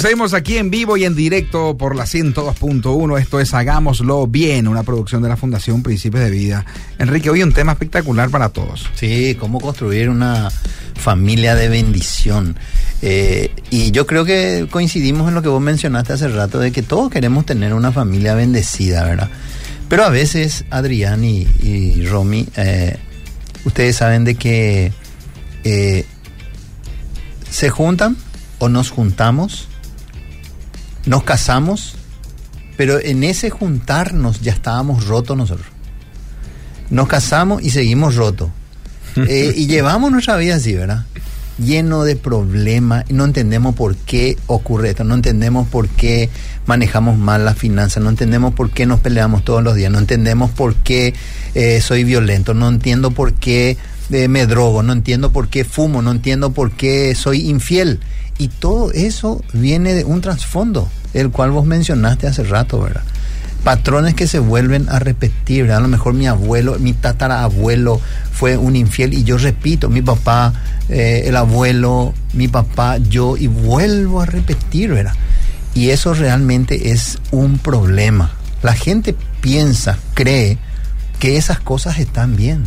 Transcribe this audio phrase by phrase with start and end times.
[0.00, 3.20] Seguimos aquí en vivo y en directo por la 102.1.
[3.20, 6.64] Esto es Hagámoslo Bien, una producción de la Fundación Principios de Vida.
[6.98, 8.88] Enrique, hoy un tema espectacular para todos.
[8.94, 10.50] Sí, cómo construir una
[10.94, 12.56] familia de bendición.
[13.02, 16.80] Eh, y yo creo que coincidimos en lo que vos mencionaste hace rato, de que
[16.82, 19.28] todos queremos tener una familia bendecida, ¿verdad?
[19.90, 22.96] Pero a veces, Adrián y, Romy, eh,
[23.66, 24.94] ustedes saben de que
[25.64, 26.06] eh,
[27.50, 28.16] se juntan
[28.60, 29.68] o nos juntamos
[31.06, 31.94] nos casamos,
[32.76, 35.66] pero en ese juntarnos ya estábamos rotos nosotros.
[36.90, 38.50] Nos casamos y seguimos rotos.
[39.16, 41.04] Eh, y llevamos nuestra vida así, ¿verdad?
[41.58, 46.30] Lleno de problemas, no entendemos por qué ocurre esto, no entendemos por qué
[46.66, 50.52] manejamos mal las finanzas, no entendemos por qué nos peleamos todos los días, no entendemos
[50.52, 51.12] por qué
[51.56, 53.76] eh, soy violento, no entiendo por qué
[54.10, 58.00] eh, me drogo, no entiendo por qué fumo, no entiendo por qué soy infiel.
[58.40, 63.02] Y todo eso viene de un trasfondo, el cual vos mencionaste hace rato, ¿verdad?
[63.64, 65.76] Patrones que se vuelven a repetir, ¿verdad?
[65.76, 68.00] A lo mejor mi abuelo, mi tatarabuelo
[68.32, 70.54] fue un infiel y yo repito, mi papá,
[70.88, 75.12] eh, el abuelo, mi papá, yo, y vuelvo a repetir, ¿verdad?
[75.74, 78.32] Y eso realmente es un problema.
[78.62, 80.56] La gente piensa, cree
[81.18, 82.64] que esas cosas están bien.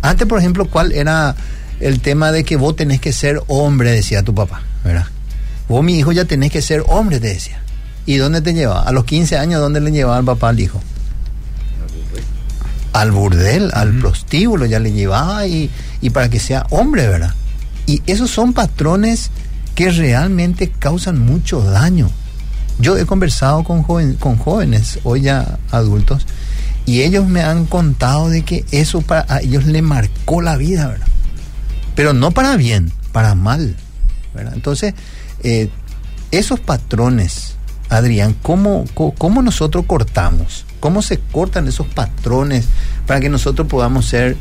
[0.00, 1.36] Antes, por ejemplo, ¿cuál era
[1.80, 4.62] el tema de que vos tenés que ser hombre, decía tu papá?
[4.84, 5.06] ¿Verdad?
[5.68, 7.60] Vos, mi hijo, ya tenés que ser hombre, te decía.
[8.06, 8.82] ¿Y dónde te llevaba?
[8.82, 10.80] A los 15 años, ¿dónde le llevaba el papá al hijo?
[12.92, 17.34] Al burdel, al prostíbulo, ya le llevaba y, y para que sea hombre, ¿verdad?
[17.86, 19.30] Y esos son patrones
[19.74, 22.10] que realmente causan mucho daño.
[22.78, 26.26] Yo he conversado con, joven, con jóvenes, hoy ya adultos,
[26.86, 30.88] y ellos me han contado de que eso para a ellos le marcó la vida,
[30.88, 31.06] ¿verdad?
[31.94, 33.76] Pero no para bien, para mal.
[34.36, 34.94] Entonces,
[35.42, 35.68] eh,
[36.30, 37.56] esos patrones,
[37.88, 40.64] Adrián, ¿cómo, ¿cómo nosotros cortamos?
[40.80, 42.66] ¿Cómo se cortan esos patrones
[43.06, 44.36] para que nosotros podamos ser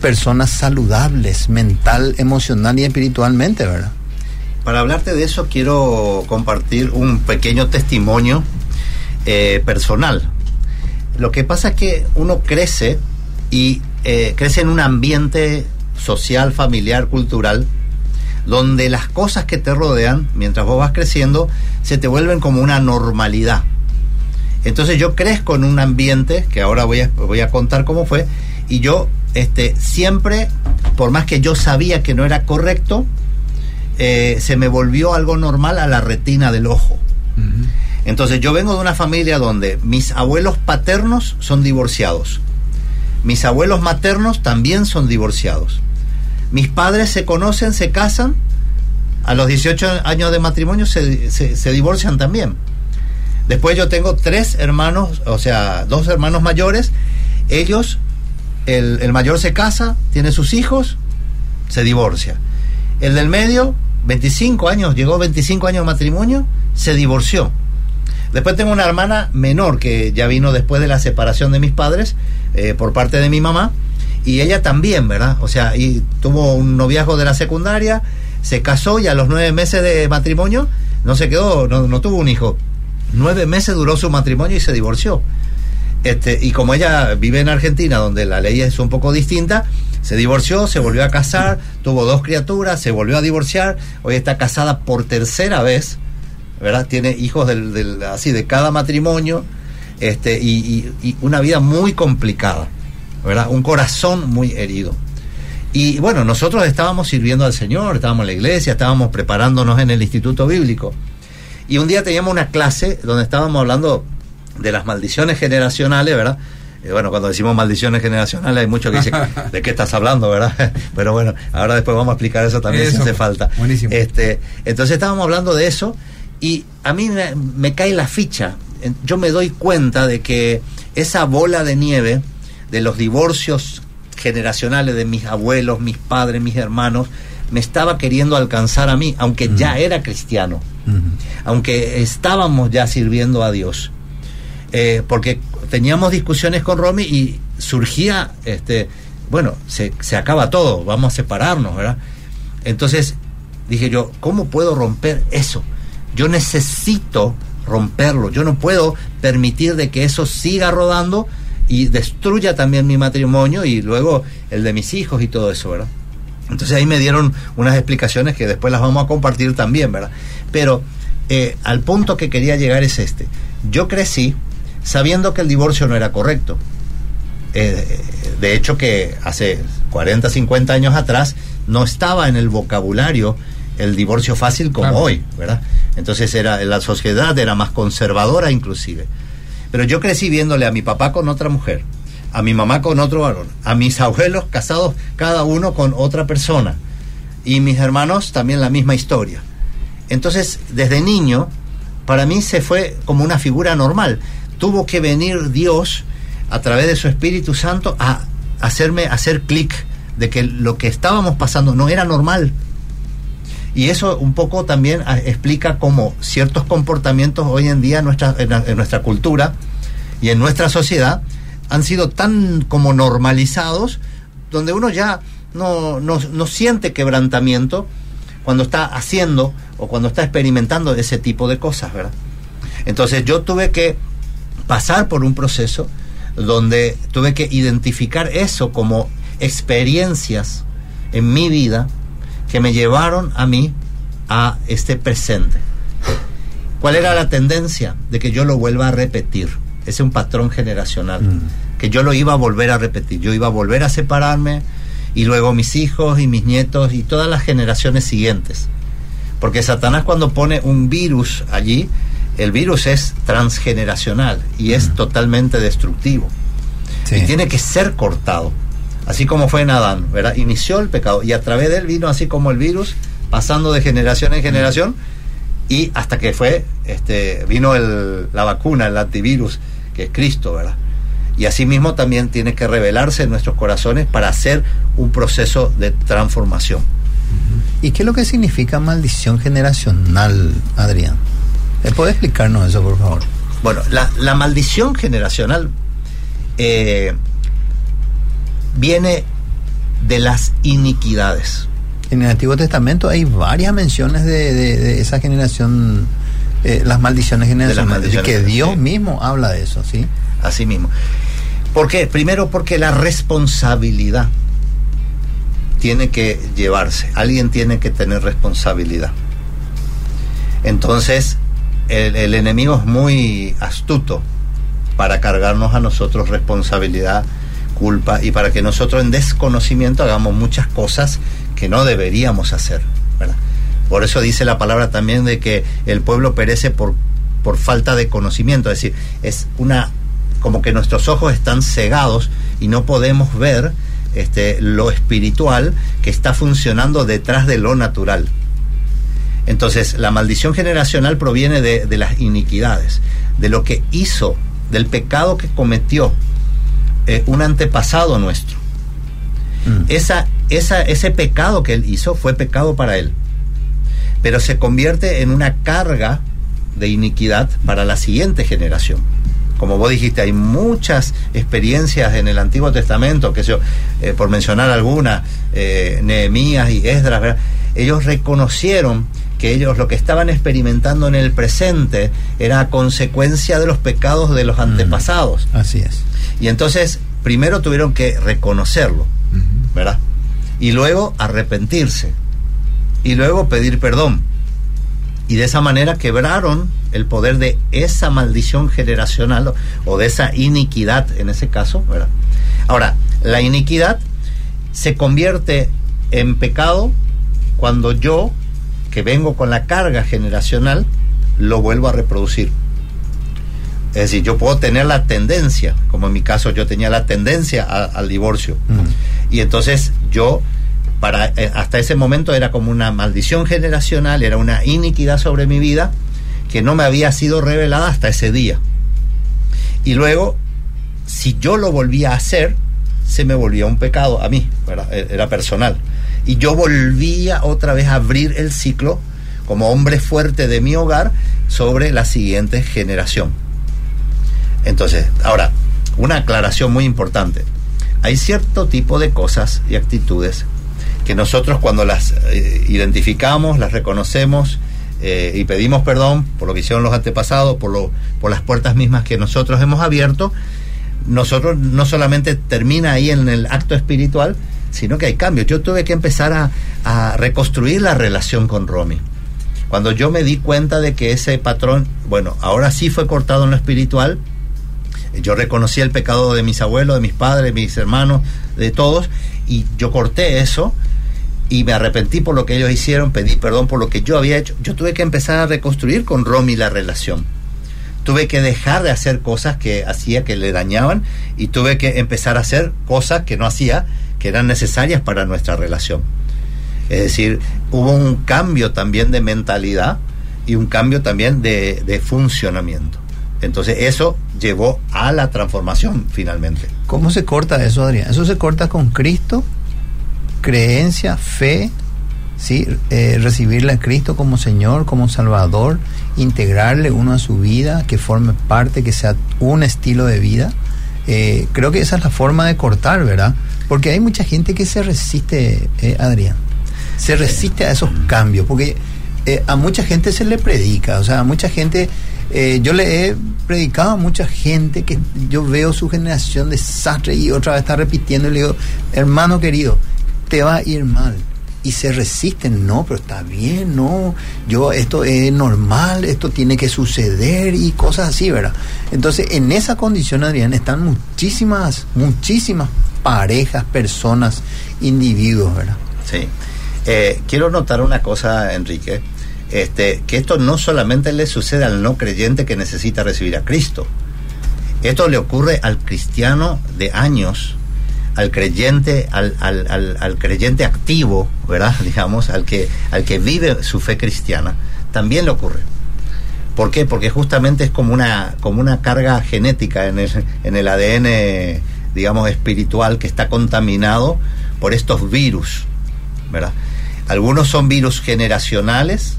[0.00, 3.92] personas saludables, mental, emocional y espiritualmente, verdad?
[4.64, 8.42] Para hablarte de eso quiero compartir un pequeño testimonio
[9.26, 10.30] eh, personal.
[11.18, 12.98] Lo que pasa es que uno crece
[13.50, 15.66] y eh, crece en un ambiente
[15.98, 17.66] social, familiar, cultural,
[18.46, 21.48] donde las cosas que te rodean, mientras vos vas creciendo,
[21.82, 23.64] se te vuelven como una normalidad.
[24.64, 28.26] Entonces yo crezco en un ambiente, que ahora voy a, voy a contar cómo fue,
[28.68, 30.48] y yo este, siempre,
[30.96, 33.04] por más que yo sabía que no era correcto,
[33.98, 36.98] eh, se me volvió algo normal a la retina del ojo.
[38.04, 42.40] Entonces yo vengo de una familia donde mis abuelos paternos son divorciados,
[43.24, 45.80] mis abuelos maternos también son divorciados.
[46.54, 48.36] Mis padres se conocen, se casan,
[49.24, 52.54] a los 18 años de matrimonio se, divorcian también.
[53.48, 56.92] Después yo tengo tres hermanos, o sea, dos hermanos mayores.
[57.48, 57.98] Ellos,
[58.66, 60.96] el, el, mayor se casa, tiene sus hijos,
[61.68, 62.36] se divorcia.
[63.00, 63.74] El del medio,
[64.06, 67.50] 25 años, llegó 25 años de matrimonio, se divorció.
[68.32, 72.14] Después tengo una hermana menor que ya vino después de la separación de mis padres
[72.54, 73.72] eh, por parte de mi mamá
[74.24, 75.36] y ella también, ¿verdad?
[75.40, 78.02] O sea, y tuvo un noviazgo de la secundaria,
[78.42, 80.68] se casó y a los nueve meses de matrimonio
[81.04, 82.56] no se quedó, no, tuvo un hijo.
[83.12, 85.22] Nueve meses duró su matrimonio y se divorció.
[86.02, 89.64] Este, y como ella vive en Argentina, donde la ley es un poco distinta,
[90.02, 94.36] se divorció, se volvió a casar, tuvo dos criaturas, se volvió a divorciar, hoy está
[94.36, 95.98] casada por tercera vez,
[96.60, 96.86] ¿verdad?
[96.86, 99.44] Tiene hijos del, así de cada matrimonio,
[100.00, 102.68] este, y, y una vida muy complicada.
[103.24, 103.46] ¿Verdad?
[103.48, 104.94] Un corazón muy herido.
[105.72, 110.02] Y bueno, nosotros estábamos sirviendo al Señor, estábamos en la iglesia, estábamos preparándonos en el
[110.02, 110.94] Instituto Bíblico.
[111.66, 114.04] Y un día teníamos una clase donde estábamos hablando
[114.58, 116.38] de las maldiciones generacionales, ¿verdad?
[116.84, 119.14] Eh, bueno, cuando decimos maldiciones generacionales hay muchos que dicen,
[119.52, 120.72] ¿de qué estás hablando, verdad?
[120.94, 123.50] Pero bueno, ahora después vamos a explicar eso también si hace falta.
[123.56, 123.92] Buenísimo.
[123.92, 125.96] Este, entonces estábamos hablando de eso
[126.40, 127.10] y a mí
[127.56, 128.56] me cae la ficha.
[129.04, 130.60] Yo me doy cuenta de que
[130.94, 132.22] esa bola de nieve
[132.74, 133.82] de los divorcios
[134.16, 137.06] generacionales de mis abuelos, mis padres, mis hermanos,
[137.52, 140.60] me estaba queriendo alcanzar a mí, aunque ya era cristiano,
[141.44, 143.92] aunque estábamos ya sirviendo a Dios.
[144.72, 145.38] Eh, porque
[145.70, 148.88] teníamos discusiones con Romy y surgía, este,
[149.30, 151.98] bueno, se, se acaba todo, vamos a separarnos, ¿verdad?
[152.64, 153.14] Entonces
[153.68, 155.62] dije yo, ¿cómo puedo romper eso?
[156.16, 157.36] Yo necesito
[157.68, 161.28] romperlo, yo no puedo permitir de que eso siga rodando
[161.68, 165.88] y destruya también mi matrimonio y luego el de mis hijos y todo eso, ¿verdad?
[166.50, 170.10] Entonces ahí me dieron unas explicaciones que después las vamos a compartir también, ¿verdad?
[170.52, 170.82] Pero
[171.28, 173.26] eh, al punto que quería llegar es este.
[173.70, 174.34] Yo crecí
[174.82, 176.58] sabiendo que el divorcio no era correcto.
[177.54, 178.00] Eh,
[178.40, 179.58] de hecho que hace
[179.90, 183.36] 40, 50 años atrás no estaba en el vocabulario
[183.78, 185.62] el divorcio fácil como hoy, ¿verdad?
[185.96, 189.06] Entonces era la sociedad era más conservadora inclusive.
[189.74, 191.82] Pero yo crecí viéndole a mi papá con otra mujer,
[192.32, 196.76] a mi mamá con otro varón, a mis abuelos casados cada uno con otra persona
[197.44, 199.42] y mis hermanos también la misma historia.
[200.08, 201.48] Entonces, desde niño,
[202.06, 204.20] para mí se fue como una figura normal.
[204.58, 206.04] Tuvo que venir Dios
[206.50, 208.20] a través de su Espíritu Santo a
[208.60, 209.74] hacerme hacer clic
[210.16, 212.52] de que lo que estábamos pasando no era normal.
[213.74, 218.34] Y eso un poco también ah, explica cómo ciertos comportamientos hoy en día en nuestra,
[218.38, 219.54] en nuestra cultura
[220.20, 221.22] y en nuestra sociedad
[221.68, 223.98] han sido tan como normalizados,
[224.50, 225.20] donde uno ya
[225.54, 227.86] no, no, no siente quebrantamiento
[228.44, 232.12] cuando está haciendo o cuando está experimentando ese tipo de cosas, ¿verdad?
[232.84, 233.96] Entonces yo tuve que
[234.66, 235.88] pasar por un proceso
[236.36, 239.08] donde tuve que identificar eso como
[239.40, 240.64] experiencias
[241.12, 241.88] en mi vida
[242.54, 243.72] que me llevaron a mí
[244.28, 245.58] a este presente.
[246.80, 247.96] ¿Cuál era la tendencia?
[248.12, 249.48] De que yo lo vuelva a repetir.
[249.80, 251.20] Ese es un patrón generacional.
[251.20, 251.40] Mm.
[251.78, 253.18] Que yo lo iba a volver a repetir.
[253.18, 254.62] Yo iba a volver a separarme
[255.16, 258.68] y luego mis hijos y mis nietos y todas las generaciones siguientes.
[259.40, 261.88] Porque Satanás cuando pone un virus allí,
[262.38, 264.94] el virus es transgeneracional y es mm.
[264.94, 266.28] totalmente destructivo.
[267.10, 268.52] Y tiene que ser cortado.
[269.06, 270.34] Así como fue en Adán, ¿verdad?
[270.36, 272.94] Inició el pecado y a través de él vino así como el virus,
[273.30, 274.94] pasando de generación en generación
[275.68, 279.60] y hasta que fue, este, vino el, la vacuna, el antivirus,
[279.94, 280.76] que es Cristo, ¿verdad?
[281.36, 284.62] Y asimismo también tiene que revelarse en nuestros corazones para hacer
[284.96, 286.80] un proceso de transformación.
[287.82, 291.16] ¿Y qué es lo que significa maldición generacional, Adrián?
[291.96, 293.22] ¿Puede explicarnos eso, por favor?
[293.62, 295.70] Bueno, la, maldición generacional
[296.56, 297.14] eh,
[298.76, 299.24] viene
[300.06, 301.68] de las iniquidades.
[302.10, 306.06] En el Antiguo Testamento hay varias menciones de, esa generación,
[306.64, 310.06] eh, las maldiciones generacionales, de que Dios mismo habla de eso, ¿sí?
[310.42, 310.90] Así mismo.
[311.72, 312.06] ¿Por qué?
[312.06, 314.28] Primero porque la responsabilidad
[315.80, 319.10] tiene que llevarse, alguien tiene que tener responsabilidad.
[320.62, 321.36] Entonces,
[321.88, 324.22] el, enemigo es muy astuto
[324.96, 327.24] para cargarnos a nosotros responsabilidad,
[328.22, 331.18] y para que nosotros en desconocimiento hagamos muchas cosas
[331.56, 332.82] que no deberíamos hacer.
[333.88, 336.94] Por eso dice la palabra también de que el pueblo perece por,
[337.42, 339.90] por falta de conocimiento, es decir, es una
[340.40, 342.28] como que nuestros ojos están cegados
[342.60, 343.72] y no podemos ver
[344.14, 348.28] este, lo espiritual que está funcionando detrás de lo natural.
[349.46, 353.00] Entonces, la maldición generacional proviene de, las iniquidades,
[353.38, 354.36] de lo que hizo,
[354.70, 356.12] del pecado que cometió
[357.06, 358.56] eh, un antepasado nuestro.
[359.66, 359.84] Mm.
[359.88, 363.12] Esa, esa, ese pecado que él hizo fue pecado para él,
[364.22, 366.20] pero se convierte en una carga
[366.76, 369.00] de iniquidad para la siguiente generación
[369.58, 373.60] como vos dijiste, hay muchas experiencias en el Antiguo Testamento, que yo,
[374.02, 377.36] eh, por mencionar algunas, eh, Nehemías y Esdras,
[377.74, 379.06] ellos reconocieron
[379.38, 384.44] que ellos lo que estaban experimentando en el presente era consecuencia de los pecados de
[384.44, 384.62] los mm.
[384.62, 385.48] antepasados.
[385.52, 386.02] así es.
[386.40, 389.06] Y entonces, primero tuvieron que reconocerlo,
[389.74, 389.98] ¿verdad?
[390.60, 392.12] Y luego arrepentirse.
[393.02, 394.22] Y luego pedir perdón.
[395.28, 401.06] Y de esa manera quebraron el poder de esa maldición generacional o de esa iniquidad
[401.18, 402.08] en ese caso, ¿verdad?
[402.68, 404.00] Ahora, la iniquidad
[404.72, 405.70] se convierte
[406.10, 406.92] en pecado
[407.56, 408.32] cuando yo,
[408.90, 410.86] que vengo con la carga generacional,
[411.38, 412.52] lo vuelvo a reproducir.
[413.94, 417.62] Es decir, yo puedo tener la tendencia, como en mi caso yo tenía la tendencia
[417.62, 418.56] al divorcio.
[419.30, 420.42] Y entonces yo,
[420.98, 425.60] para, eh, hasta ese momento era como una maldición generacional, era una iniquidad sobre mi
[425.60, 425.92] vida,
[426.50, 428.58] que no me había sido revelada hasta ese día.
[429.84, 430.36] Y luego,
[431.06, 432.56] si yo lo volvía a hacer,
[433.06, 434.50] se me volvía un pecado a mí,
[434.90, 435.76] e-, era personal.
[436.26, 438.98] Y yo volvía otra vez a abrir el ciclo
[439.46, 441.12] como hombre fuerte de mi hogar
[441.46, 443.43] sobre la siguiente generación.
[444.64, 445.52] Entonces, ahora,
[445.96, 447.44] una aclaración muy importante.
[448.02, 450.44] Hay cierto tipo de cosas y actitudes
[451.04, 454.58] que nosotros cuando las eh, identificamos, las reconocemos,
[455.02, 457.90] eh, y pedimos perdón por lo que hicieron los antepasados, por, lo,
[458.20, 460.32] por las puertas mismas que nosotros hemos abierto,
[461.06, 464.36] nosotros no solamente termina ahí en el acto espiritual,
[464.70, 465.46] sino que hay cambios.
[465.46, 468.98] Yo tuve que empezar a, reconstruir la relación con Romy.
[469.68, 473.50] Cuando yo me di cuenta de que ese patrón, bueno, ahora sí fue cortado en
[473.50, 474.18] lo espiritual,
[475.22, 478.22] yo reconocí el pecado de mis abuelos, de mis padres, de mis hermanos,
[478.56, 479.08] de todos,
[479.46, 480.74] y yo corté eso
[481.48, 484.36] y me arrepentí por lo que ellos hicieron, pedí perdón por lo que yo había
[484.36, 484.54] hecho.
[484.62, 487.24] Yo tuve que empezar a reconstruir con Romy la relación.
[488.02, 491.04] Tuve que dejar de hacer cosas que hacía que le dañaban
[491.36, 493.86] y tuve que empezar a hacer cosas que no hacía,
[494.18, 496.02] que eran necesarias para nuestra relación.
[496.88, 497.40] Es decir,
[497.70, 499.98] hubo un cambio también de mentalidad
[500.46, 502.98] y un cambio también de, de funcionamiento.
[503.44, 506.68] Entonces eso llevó a la transformación finalmente.
[506.86, 508.10] ¿Cómo se corta eso, Adrián?
[508.10, 509.44] Eso se corta con Cristo,
[510.40, 511.70] creencia, fe,
[512.36, 512.66] ¿sí?
[512.90, 515.78] Eh, recibirle a Cristo como Señor, como Salvador,
[516.16, 520.52] integrarle uno a su vida, que forme parte, que sea un estilo de vida.
[521.06, 523.34] Eh, creo que esa es la forma de cortar, ¿verdad?
[523.68, 526.36] Porque hay mucha gente que se resiste, eh, Adrián,
[526.96, 528.76] se resiste a esos cambios, porque
[529.26, 531.88] eh, a mucha gente se le predica, o sea, a mucha gente,
[532.30, 533.16] eh, yo le he
[533.46, 538.28] predicado a mucha gente que yo veo su generación desastre y otra vez está repitiendo
[538.28, 538.56] y le digo,
[538.92, 539.78] hermano querido,
[540.28, 541.16] te va a ir mal.
[541.62, 544.14] Y se resisten, no, pero está bien, no,
[544.46, 548.52] yo, esto es normal, esto tiene que suceder y cosas así, ¿verdad?
[548.92, 552.68] Entonces, en esa condición, Adrián, están muchísimas, muchísimas
[553.02, 554.42] parejas, personas,
[554.82, 555.76] individuos, ¿verdad?
[556.04, 556.28] Sí.
[556.86, 559.00] Eh, quiero notar una cosa, Enrique,
[559.54, 563.86] este, que esto no solamente le sucede al no creyente que necesita recibir a Cristo.
[564.82, 567.54] Esto le ocurre al cristiano de años,
[568.16, 571.72] al creyente, al, al, al, al creyente activo, ¿verdad?
[571.84, 574.56] Digamos, al que, al que vive su fe cristiana,
[574.90, 575.60] también le ocurre.
[576.56, 576.84] ¿Por qué?
[576.84, 580.10] Porque justamente es como una, como una carga genética en el,
[580.42, 581.62] en el ADN,
[581.94, 584.18] digamos, espiritual que está contaminado
[584.58, 585.64] por estos virus,
[586.32, 586.52] ¿verdad?
[587.06, 589.16] Algunos son virus generacionales,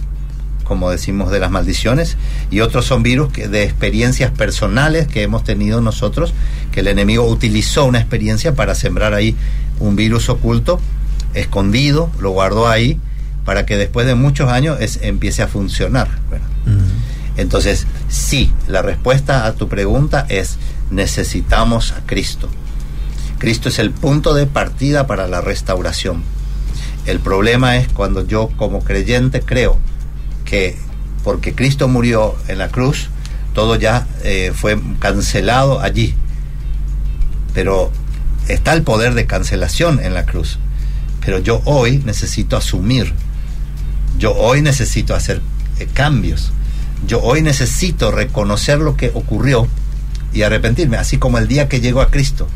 [0.65, 2.17] como decimos de las maldiciones,
[2.51, 6.33] y otros son virus que, de experiencias personales que hemos tenido nosotros,
[6.73, 9.35] que el enemigo utilizó una experiencia para sembrar ahí
[9.79, 10.81] un virus oculto,
[11.33, 12.99] escondido, lo guardó ahí,
[13.45, 16.09] para que después de muchos años es, empiece a funcionar.
[16.65, 17.39] Mm.
[17.39, 20.57] Entonces, sí, la respuesta a tu pregunta es
[20.89, 22.49] necesitamos a Cristo.
[23.37, 26.23] Cristo es el punto de partida para la restauración.
[27.05, 29.77] El problema es cuando yo como creyente creo
[30.45, 30.77] que
[31.23, 33.09] porque Cristo murió en la cruz,
[33.53, 36.13] todo ya eh, fue cancelado allí.
[37.53, 37.91] Pero
[38.47, 40.59] está el poder de cancelación en la cruz.
[41.25, 43.13] Pero yo hoy necesito asumir.
[44.19, 45.41] Yo hoy necesito hacer
[45.79, 46.51] eh, cambios.
[47.07, 49.67] Yo hoy necesito reconocer lo que ocurrió
[50.33, 52.47] y arrepentirme, así como el día que llego a Cristo.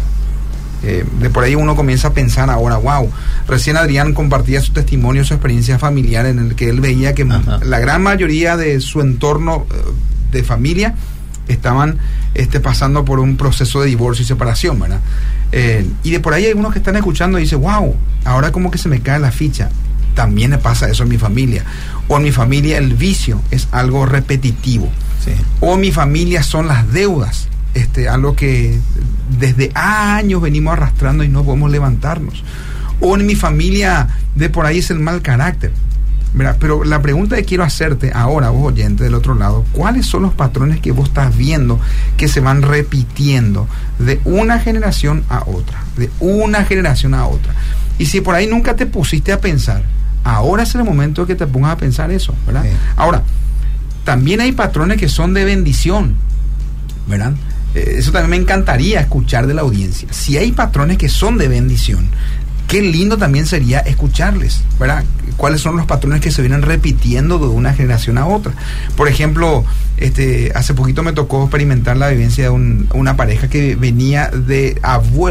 [0.85, 3.09] Eh, de por ahí uno comienza a pensar ahora, wow,
[3.47, 7.79] recién Adrián compartía su testimonio, su experiencia familiar en el que él veía que la
[7.79, 9.75] gran mayoría de su entorno eh,
[10.33, 10.95] de familia
[11.47, 11.99] estaban
[12.33, 14.99] este, pasando por un proceso de divorcio y separación, ¿verdad?
[15.53, 17.95] Eh, y de por ahí hay unos que están escuchando y dicen, wow,
[18.25, 19.69] ahora como que se me cae la ficha.
[20.15, 21.63] También me pasa eso en mi familia.
[22.07, 24.91] O en mi familia el vicio es algo repetitivo.
[25.59, 28.79] O en mi familia son las deudas este, algo que
[29.39, 32.43] desde años venimos arrastrando y no podemos levantarnos.
[32.99, 35.71] O en mi familia de por ahí es el mal carácter.
[36.59, 40.33] Pero la pregunta que quiero hacerte ahora, vos oyente del otro lado, ¿cuáles son los
[40.33, 41.79] patrones que vos estás viendo
[42.17, 43.67] que se van repitiendo
[43.99, 45.83] de una generación a otra?
[45.95, 47.53] De una generación a otra.
[47.99, 49.83] Y si por ahí nunca te pusiste a pensar,
[50.23, 52.65] ahora es el momento que te pongas a pensar eso, ¿verdad?
[52.95, 53.23] Ahora,
[54.03, 56.15] también hay patrones que son de bendición,
[57.07, 57.33] ¿verdad?
[57.75, 60.07] Eh, eso también me encantaría escuchar de la audiencia.
[60.11, 62.07] Si hay patrones que son de bendición,
[62.67, 65.03] qué lindo también sería escucharles, ¿verdad?
[65.37, 68.53] ¿Cuáles son los patrones que se vienen repitiendo de una generación a otra?
[68.95, 69.65] Por ejemplo,
[69.97, 74.79] este, hace poquito me tocó experimentar la vivencia de una pareja que venía de,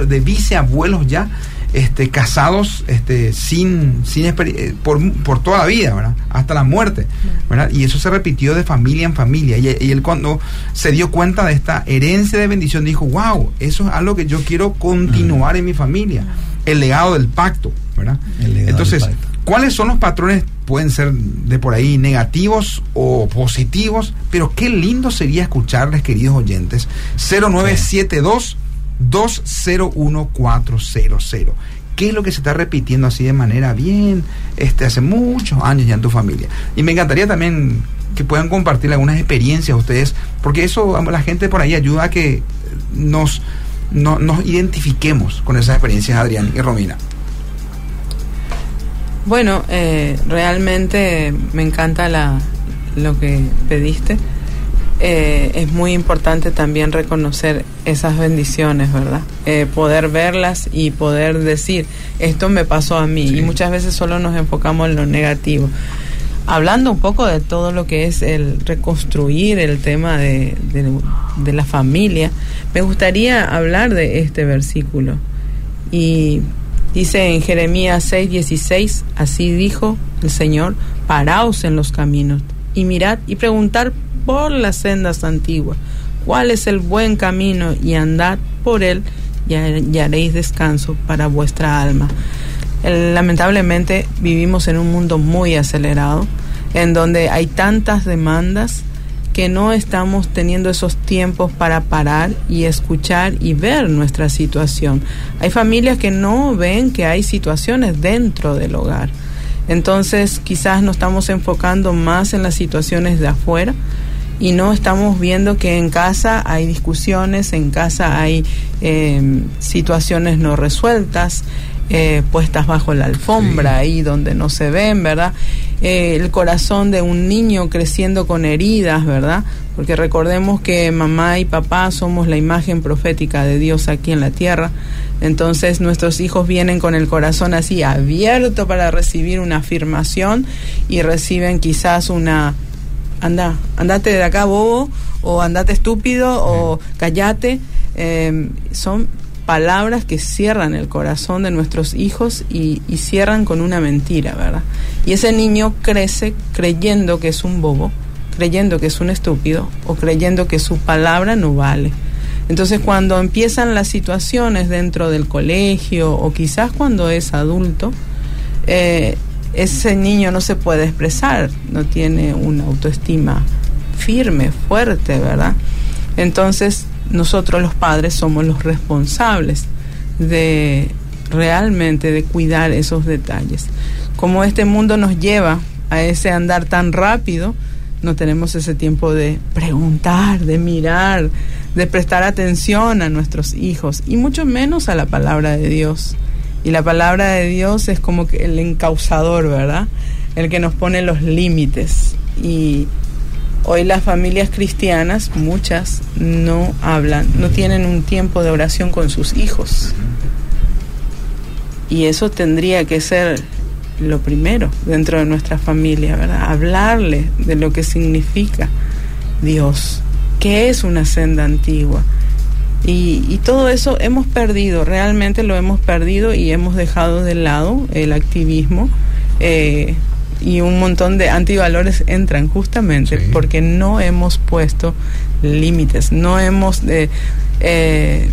[0.06, 1.30] de viceabuelos ya
[1.72, 6.14] este, casados este, sin, sin eh, por, por, toda la vida, ¿verdad?
[6.30, 7.06] hasta la muerte.
[7.48, 7.70] ¿verdad?
[7.70, 9.58] Y eso se repitió de familia en familia.
[9.58, 10.40] Y, él cuando
[10.72, 14.42] se dio cuenta de esta herencia de bendición dijo, wow, eso es algo que yo
[14.44, 16.24] quiero continuar en mi familia.
[16.66, 17.72] El legado del pacto.
[17.96, 18.18] ¿verdad?
[18.40, 19.08] Entonces,
[19.44, 20.44] ¿cuáles son los patrones?
[20.64, 26.88] Pueden ser de por ahí negativos o positivos, pero qué lindo sería escucharles, queridos oyentes.
[27.16, 28.56] 0972
[29.10, 31.54] 201400.
[31.96, 34.24] ¿Qué es lo que se está repitiendo así de manera bien
[34.56, 36.48] este, hace muchos años ya en tu familia?
[36.74, 37.82] Y me encantaría también
[38.14, 42.42] que puedan compartir algunas experiencias ustedes, porque eso la gente por ahí ayuda a que
[42.94, 43.42] nos,
[43.90, 46.96] nos identifiquemos con esas experiencias, Adrián y Romina.
[49.24, 52.40] Bueno, eh, realmente me encanta la,
[52.96, 54.18] lo que pediste.
[55.04, 59.22] Eh, es muy importante también reconocer esas bendiciones, ¿verdad?
[59.46, 61.86] Eh, poder verlas y poder decir,
[62.20, 63.26] esto me pasó a mí.
[63.26, 65.68] Y muchas veces solo nos enfocamos en lo negativo.
[66.46, 71.64] Hablando un poco de todo lo que es el reconstruir el tema de, de la
[71.64, 72.30] familia,
[72.72, 75.16] me gustaría hablar de este versículo.
[75.90, 76.42] Y
[76.94, 80.76] dice en Jeremías 6:16, así dijo el Señor,
[81.08, 82.40] paraos en los caminos
[82.74, 83.92] y mirad y preguntar
[84.24, 85.76] por las sendas antiguas,
[86.24, 89.02] cuál es el buen camino y andad por él
[89.48, 92.08] y, haréis descanso para vuestra alma.
[92.82, 96.26] lamentablemente vivimos en un mundo muy acelerado,
[96.74, 98.82] en donde hay tantas demandas
[99.32, 105.02] que no estamos teniendo esos tiempos para parar y escuchar y ver nuestra situación.
[105.40, 109.08] Hay familias que no ven que hay situaciones dentro del hogar.
[109.68, 113.74] Entonces quizás nos estamos enfocando más en las situaciones de afuera
[114.42, 118.44] y no estamos viendo que en casa hay discusiones, en casa hay
[118.80, 121.44] em, situaciones no resueltas,
[121.90, 125.32] eh, puestas bajo la alfombra, ahí donde no se ven, ¿verdad?
[125.80, 129.44] Eh, el corazón de un niño creciendo con heridas, ¿verdad?
[129.76, 134.30] Porque recordemos que mamá y papá somos la imagen profética de Dios aquí en la
[134.30, 134.72] tierra.
[135.20, 140.46] Entonces nuestros hijos vienen con el corazón así abierto para recibir una afirmación
[140.88, 142.54] y reciben quizás una
[143.22, 144.90] anda, andate de acá bobo,
[145.22, 147.60] o andate estúpido, o callate.
[147.94, 149.08] Em, son
[149.46, 154.62] palabras que cierran el corazón de nuestros hijos y, y, cierran con una mentira, ¿verdad?
[155.06, 157.90] Y ese niño crece creyendo que es un bobo,
[158.36, 161.92] creyendo que es un estúpido o creyendo que su palabra no vale.
[162.48, 167.92] Entonces cuando empiezan las situaciones dentro del colegio o quizás cuando es adulto,
[168.66, 169.16] eh,
[169.52, 173.42] ese niño no se puede expresar, no tiene una autoestima
[173.96, 175.54] firme, fuerte, ¿verdad?
[176.16, 179.64] Entonces nosotros los padres somos los responsables
[180.18, 180.90] de
[181.30, 183.66] realmente de cuidar esos detalles.
[184.16, 185.60] Como este mundo nos lleva
[185.90, 187.54] a ese andar tan rápido,
[188.02, 191.30] no tenemos ese tiempo de preguntar, de mirar,
[191.74, 196.16] de prestar atención a nuestros hijos y mucho menos a la palabra de Dios.
[196.64, 199.88] Y la palabra de Dios es como que el encausador, ¿verdad?
[200.36, 202.14] El que nos pone los límites.
[202.42, 202.86] Y
[203.64, 209.36] hoy las familias cristianas, muchas, no hablan, no tienen un tiempo de oración con sus
[209.36, 209.92] hijos.
[211.90, 213.40] Y eso tendría que ser
[214.00, 216.50] lo primero dentro de nuestra familia, ¿verdad?
[216.50, 218.68] Hablarle de lo que significa
[219.42, 220.00] Dios,
[220.40, 222.02] qué es una senda antigua,
[222.84, 228.12] Y, todo eso hemos perdido, realmente lo hemos perdido y hemos dejado de lado el
[228.12, 228.88] activismo.
[229.40, 229.94] Eh,
[230.40, 234.94] y un montón de antivalores entran justamente porque no hemos puesto
[235.42, 237.08] límites, no hemos eh,
[237.60, 238.28] eh,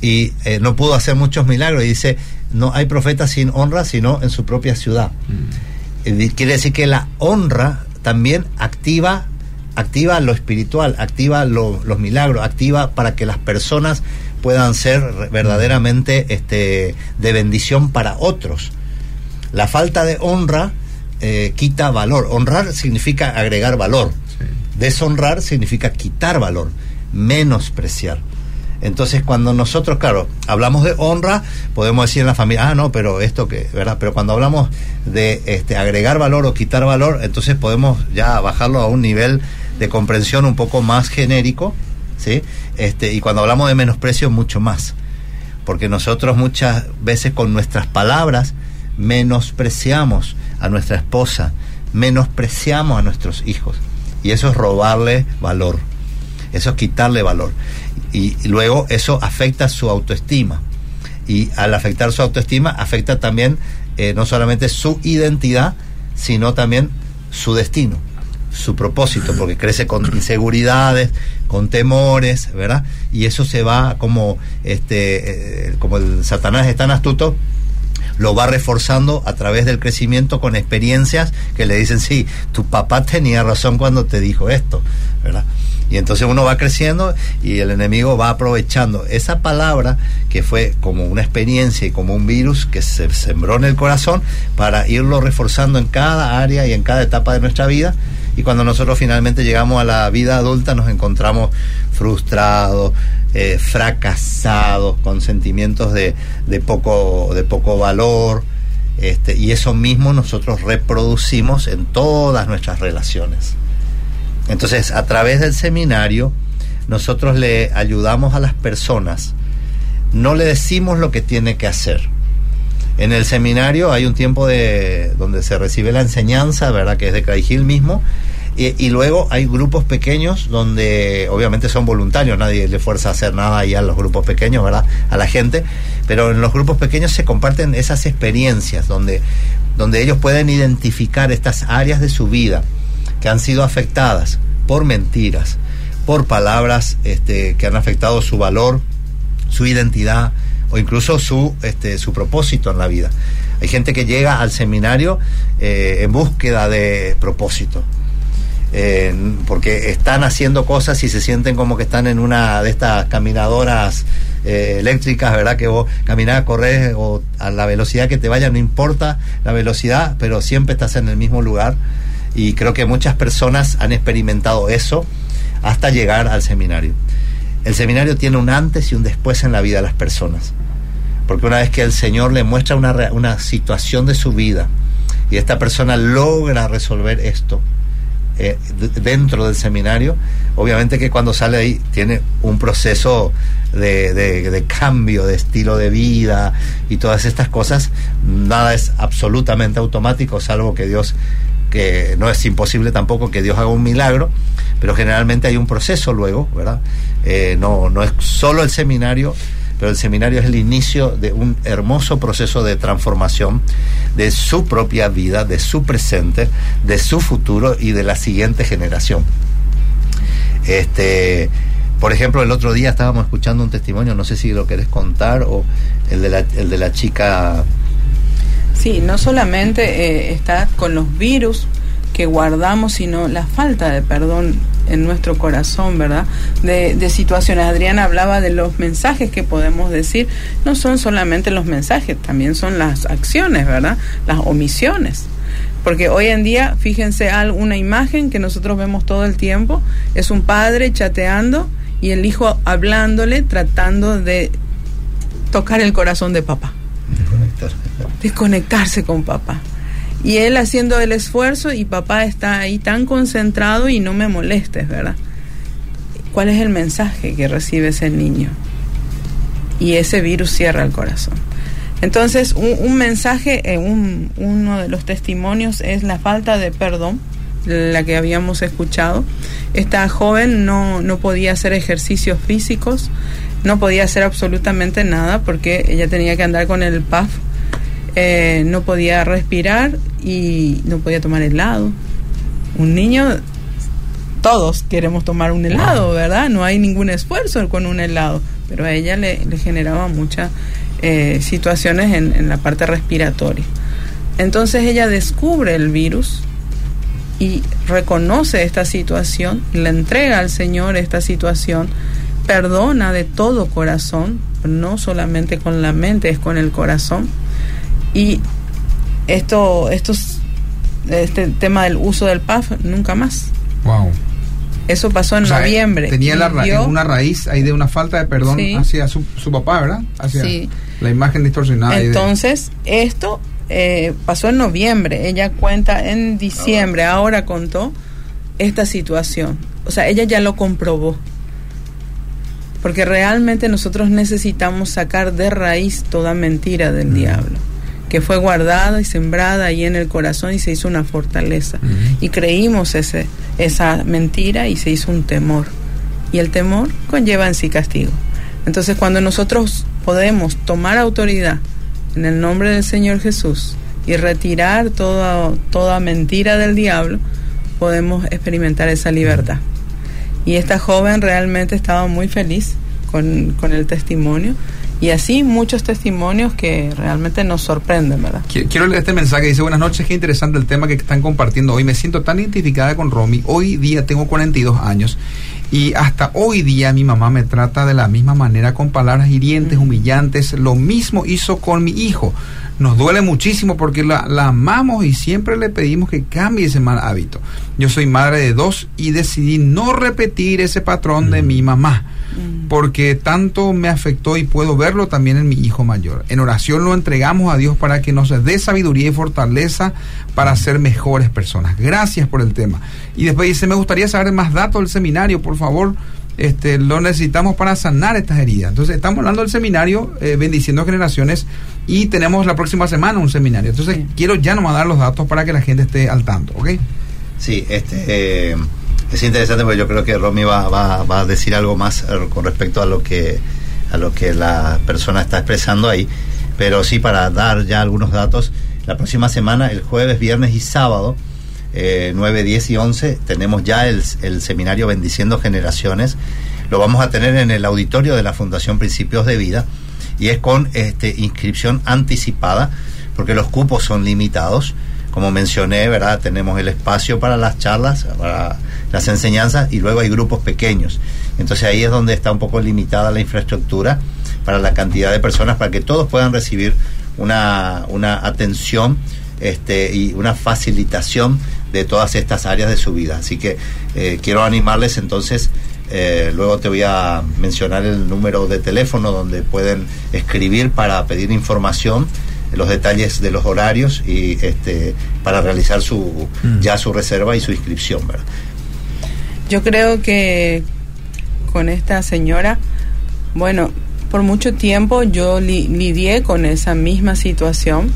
[0.00, 1.84] y eh, no pudo hacer muchos milagros.
[1.84, 2.16] Y dice,
[2.52, 5.12] no hay profeta sin honra, sino en su propia ciudad.
[5.28, 6.26] Mm.
[6.34, 9.26] Quiere decir que la honra también activa
[9.76, 14.02] activa lo espiritual, activa los milagros, activa para que las personas
[14.42, 18.70] puedan ser verdaderamente este, de bendición para otros.
[19.52, 20.72] La falta de honra
[21.20, 22.28] eh, quita valor.
[22.30, 24.12] Honrar significa agregar valor.
[24.78, 26.70] Deshonrar significa quitar valor,
[27.12, 28.18] menospreciar.
[28.84, 31.42] Entonces, cuando nosotros, claro, hablamos de honra,
[31.74, 33.96] podemos decir en la familia, ah, no, pero esto que, ¿verdad?
[33.98, 34.68] Pero cuando hablamos
[35.06, 39.40] de este, agregar valor o quitar valor, entonces podemos ya bajarlo a un nivel
[39.78, 41.74] de comprensión un poco más genérico,
[42.18, 42.42] ¿sí?
[42.76, 44.92] Este, y cuando hablamos de menosprecio, mucho más.
[45.64, 48.52] Porque nosotros muchas veces con nuestras palabras
[48.98, 51.54] menospreciamos a nuestra esposa,
[51.94, 53.78] menospreciamos a nuestros hijos.
[54.22, 55.78] Y eso es robarle valor,
[56.54, 57.52] eso es quitarle valor
[58.14, 60.62] y, luego eso afecta su autoestima.
[61.26, 63.58] Y al afectar su autoestima, afecta también
[63.96, 65.74] eh, no solamente su identidad,
[66.14, 66.90] sino también
[67.30, 67.98] su destino,
[68.52, 71.10] su propósito, porque crece con inseguridades,
[71.48, 72.84] con temores, ¿verdad?
[73.12, 77.36] Y eso se va como, este, eh, como el Satanás es tan astuto,
[78.18, 83.04] lo va reforzando a través del crecimiento con experiencias que le dicen, sí, tu papá
[83.04, 84.82] tenía razón cuando te dijo esto,
[85.24, 85.44] ¿verdad?
[85.90, 91.04] Y entonces uno va creciendo y el enemigo va aprovechando esa palabra que fue como
[91.04, 94.22] una experiencia y como un virus que se sembró en el corazón
[94.56, 97.94] para irlo reforzando en cada área y en cada etapa de nuestra vida.
[98.36, 101.50] Y cuando nosotros finalmente llegamos a la vida adulta nos encontramos
[101.92, 102.92] frustrados,
[103.32, 106.14] eh, fracasados, con sentimientos de,
[106.46, 108.42] de, poco, de poco valor.
[108.98, 113.54] Este, y eso mismo nosotros reproducimos en todas nuestras relaciones.
[114.48, 116.32] Entonces, a través del seminario,
[116.88, 119.34] nosotros le ayudamos a las personas,
[120.12, 122.08] no le decimos lo que tiene que hacer.
[122.98, 126.96] En el seminario hay un tiempo de donde se recibe la enseñanza, ¿verdad?
[126.96, 128.02] Que es de Craig mismo.
[128.56, 133.58] Y, luego hay grupos pequeños donde obviamente son voluntarios, nadie le fuerza a hacer nada
[133.58, 134.84] ahí a los grupos pequeños, ¿verdad?
[135.10, 135.64] A la gente.
[136.06, 139.22] Pero en los grupos pequeños se comparten esas experiencias donde,
[139.76, 142.62] donde ellos pueden identificar estas áreas de su vida
[143.24, 145.56] que han sido afectadas por mentiras,
[146.04, 148.82] por palabras este, que han afectado su valor,
[149.48, 150.32] su identidad
[150.68, 153.08] o incluso su, este, su propósito en la vida.
[153.62, 155.18] Hay gente que llega al seminario
[155.58, 157.82] eh, en búsqueda de propósito.
[159.46, 164.04] porque están haciendo cosas y se sienten como que están en una de estas caminadoras
[164.44, 165.56] eh, eléctricas, ¿verdad?
[165.56, 170.16] Que vos caminás, corres o a la velocidad que te vaya, no importa la velocidad,
[170.18, 171.76] pero siempre estás en el mismo lugar
[172.34, 175.04] y creo que muchas personas han experimentado eso
[175.62, 176.92] hasta llegar al seminario.
[177.64, 180.52] El seminario tiene un antes y un después en la vida de las personas.
[181.26, 184.68] Porque una vez que el Señor le muestra una, una situación de su vida
[185.30, 187.62] y esta persona logra resolver esto
[188.36, 188.58] eh,
[189.00, 190.16] dentro del seminario,
[190.56, 193.32] obviamente que cuando sale ahí tiene un proceso
[193.72, 196.52] de, de, cambio de estilo de vida
[196.88, 197.90] y todas estas cosas.
[198.26, 201.14] Nada es absolutamente automático, salvo que Dios
[201.74, 204.30] que no es imposible tampoco que Dios haga un milagro,
[204.78, 206.80] pero generalmente hay un proceso luego, ¿verdad?
[207.24, 209.34] Eh, no, no es solo el seminario,
[209.80, 213.60] pero el seminario es el inicio de un hermoso proceso de transformación
[214.14, 216.48] de su propia vida, de su presente,
[216.86, 219.24] de su futuro y de la siguiente generación.
[220.68, 221.50] Este,
[221.98, 225.42] por ejemplo, el otro día estábamos escuchando un testimonio, no sé si lo querés contar,
[225.42, 225.64] o
[226.08, 227.64] el de la, el de la chica
[228.74, 231.66] Sí, no solamente eh, está con los virus
[232.12, 234.54] que guardamos, sino la falta de perdón
[234.88, 236.26] en nuestro corazón, ¿verdad?
[236.62, 237.64] De, de, situaciones.
[237.64, 240.28] Adriana hablaba de los mensajes que podemos decir.
[240.64, 243.96] No son solamente los mensajes, también son las acciones, ¿verdad?
[244.26, 245.24] Las omisiones.
[245.82, 249.82] Porque hoy en día, fíjense, una imagen que nosotros vemos todo el tiempo,
[250.14, 251.68] es un padre chateando
[252.00, 254.50] y el hijo hablándole, tratando de
[255.50, 256.73] tocar el corazón de papá.
[258.22, 259.60] Desconectarse con papá.
[260.22, 264.88] Y él haciendo el esfuerzo y papá está ahí tan concentrado y no me molestes,
[264.88, 265.16] ¿verdad?
[266.32, 268.48] ¿Cuál es el mensaje que recibe ese niño?
[269.78, 271.34] Y ese virus cierra el corazón.
[272.00, 277.20] Entonces, un, mensaje, en un, uno de los testimonios es la falta de perdón
[277.66, 279.24] la que habíamos escuchado.
[279.74, 283.10] Esta joven no, no podía hacer ejercicios físicos,
[283.64, 287.28] no podía hacer absolutamente nada porque ella tenía que andar con el PAF,
[288.14, 291.90] eh, no podía respirar y no podía tomar helado.
[292.76, 293.36] Un niño,
[294.42, 296.48] todos queremos tomar un helado, ¿verdad?
[296.50, 300.50] No hay ningún esfuerzo con un helado, pero a ella le, generaba muchas
[301.02, 303.64] eh, situaciones en, en la parte respiratoria.
[304.38, 306.42] Entonces ella descubre el virus
[307.38, 311.88] y reconoce esta situación, le entrega al Señor esta situación,
[312.46, 317.28] perdona de todo corazón, no solamente con la mente, es con el corazón.
[318.12, 318.40] Y
[319.26, 320.38] esto, estos,
[321.08, 323.46] este tema del uso del PAF, nunca más.
[323.84, 324.10] Wow.
[324.86, 326.08] Eso pasó en noviembre.
[326.08, 330.02] Tenía la una raíz ahí de una falta de perdón hacia su, su, papá, ¿verdad?
[330.18, 330.68] Hacia sí.
[331.00, 331.98] la imagen distorsionada.
[331.98, 337.92] Entonces, esto eh, pasó en noviembre, ella cuenta en diciembre, ahora contó
[338.58, 339.58] esta situación.
[339.86, 341.16] O sea, ella ya lo comprobó.
[342.82, 347.14] Porque realmente nosotros necesitamos sacar de raíz toda mentira del mm.
[347.14, 347.58] diablo,
[348.10, 351.78] que fue guardada y sembrada ahí en el corazón y se hizo una fortaleza.
[351.78, 352.22] Mm.
[352.22, 355.66] Y creímos ese, esa mentira y se hizo un temor.
[356.30, 358.10] Y el temor conlleva en sí castigo.
[358.66, 361.60] Entonces cuando nosotros podemos tomar autoridad
[362.16, 367.18] en el nombre del Señor Jesús y retirar toda, toda mentira del diablo,
[367.78, 369.58] podemos experimentar esa libertad.
[370.46, 372.76] Y esta joven realmente estaba muy feliz
[373.10, 374.54] con, el testimonio
[375.00, 378.42] y así muchos testimonios que realmente nos sorprenden, ¿verdad?
[378.48, 381.84] Quiero leer este mensaje, dice, buenas noches, qué interesante el tema que están compartiendo hoy.
[381.84, 383.42] Me siento tan identificada con Romy.
[383.46, 385.16] Hoy día tengo 42 años
[385.74, 389.76] y hasta hoy día mi mamá me trata de la misma manera con palabras hirientes,
[389.76, 390.52] humillantes.
[390.52, 392.32] Lo mismo hizo con mi hijo.
[392.78, 397.40] Nos duele muchísimo porque la, amamos y siempre le pedimos que cambie ese mal hábito.
[397.78, 402.04] Yo soy madre de dos y decidí no repetir ese patrón de mi mamá
[402.36, 402.66] mm.
[402.68, 406.24] porque tanto me afectó y puedo verlo también en mi hijo mayor.
[406.28, 409.94] En oración lo entregamos a Dios para que nos dé sabiduría y fortaleza
[410.34, 411.78] para ser mejores personas.
[411.78, 412.80] Gracias por el tema.
[413.16, 415.94] Y después dice, me gustaría saber más datos del seminario, por favor.
[416.36, 418.70] Este, lo necesitamos para sanar estas heridas.
[418.70, 421.46] Entonces, estamos hablando del seminario eh, Bendiciendo Generaciones
[421.86, 423.70] y tenemos la próxima semana un seminario.
[423.70, 426.70] Entonces, quiero ya nomás dar los datos para que la gente esté al tanto, ¿ok?
[427.38, 428.56] Sí, este, eh,
[429.12, 432.26] es interesante porque yo creo que Romy va, va, va, a decir algo más eh,
[432.30, 433.38] con respecto a lo que
[433.92, 436.08] a lo que la persona está expresando ahí.
[436.58, 438.50] Pero sí, para dar ya algunos datos,
[438.86, 441.16] la próxima semana, el jueves, viernes y sábado,
[441.76, 444.02] eh, 9, 10 y 11 tenemos ya el,
[444.40, 446.16] seminario Bendiciendo Generaciones.
[446.70, 449.64] Lo vamos a tener en el auditorio de la Fundación Principios de Vida
[450.20, 452.70] y es con este, inscripción anticipada
[453.16, 454.74] porque los cupos son limitados.
[455.10, 456.20] Como mencioné, ¿verdad?
[456.20, 458.56] Tenemos el espacio para las charlas, para
[458.92, 461.00] las enseñanzas y luego hay grupos pequeños.
[461.38, 463.98] Entonces ahí es donde está un poco limitada la infraestructura
[464.44, 466.74] para la cantidad de personas para que todos puedan recibir
[467.16, 468.98] una, una atención
[469.40, 471.38] este, y una facilitación
[471.74, 473.18] de todas estas áreas de su vida.
[473.18, 473.58] Así que
[473.94, 475.50] eh, quiero animarles entonces,
[475.90, 481.30] eh, luego te voy a mencionar el número de teléfono donde pueden escribir para pedir
[481.30, 482.06] información
[482.54, 486.60] los detalles de los horarios y este para realizar su mm.
[486.60, 488.02] ya su reserva y su inscripción
[489.50, 490.62] yo creo que
[491.52, 492.58] con esta señora
[493.34, 493.72] bueno
[494.08, 497.90] por mucho tiempo yo lidié con esa misma situación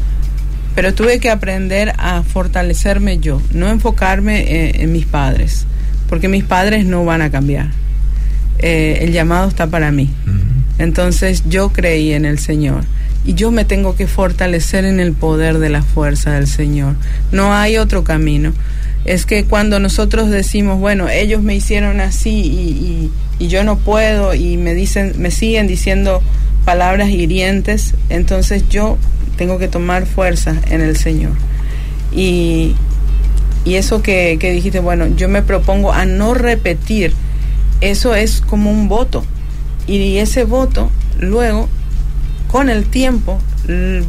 [0.79, 5.67] pero tuve que aprender a fortalecerme yo, no enfocarme eh, en, mis padres,
[6.09, 7.73] porque mis padres no van a cambiar.
[8.61, 10.09] Eh, el llamado está para mí.
[10.79, 12.85] Entonces yo creí en el Señor
[13.25, 16.95] y yo me tengo que fortalecer en el poder de la fuerza del Señor.
[17.33, 18.53] No hay otro camino.
[19.05, 23.11] Es que cuando nosotros decimos, bueno, ellos me hicieron así y,
[23.41, 26.23] y yo no puedo y me dicen, me siguen diciendo
[26.69, 28.99] palabras hirientes, entonces yo
[29.39, 31.33] tengo que tomar fuerza en el Señor.
[32.13, 32.75] Y,
[33.65, 37.15] y eso que, que dijiste, bueno, yo me propongo a no repetir,
[37.81, 39.25] eso es como un voto.
[39.87, 41.71] Y ese voto, luego,
[42.49, 43.41] con el tiempo,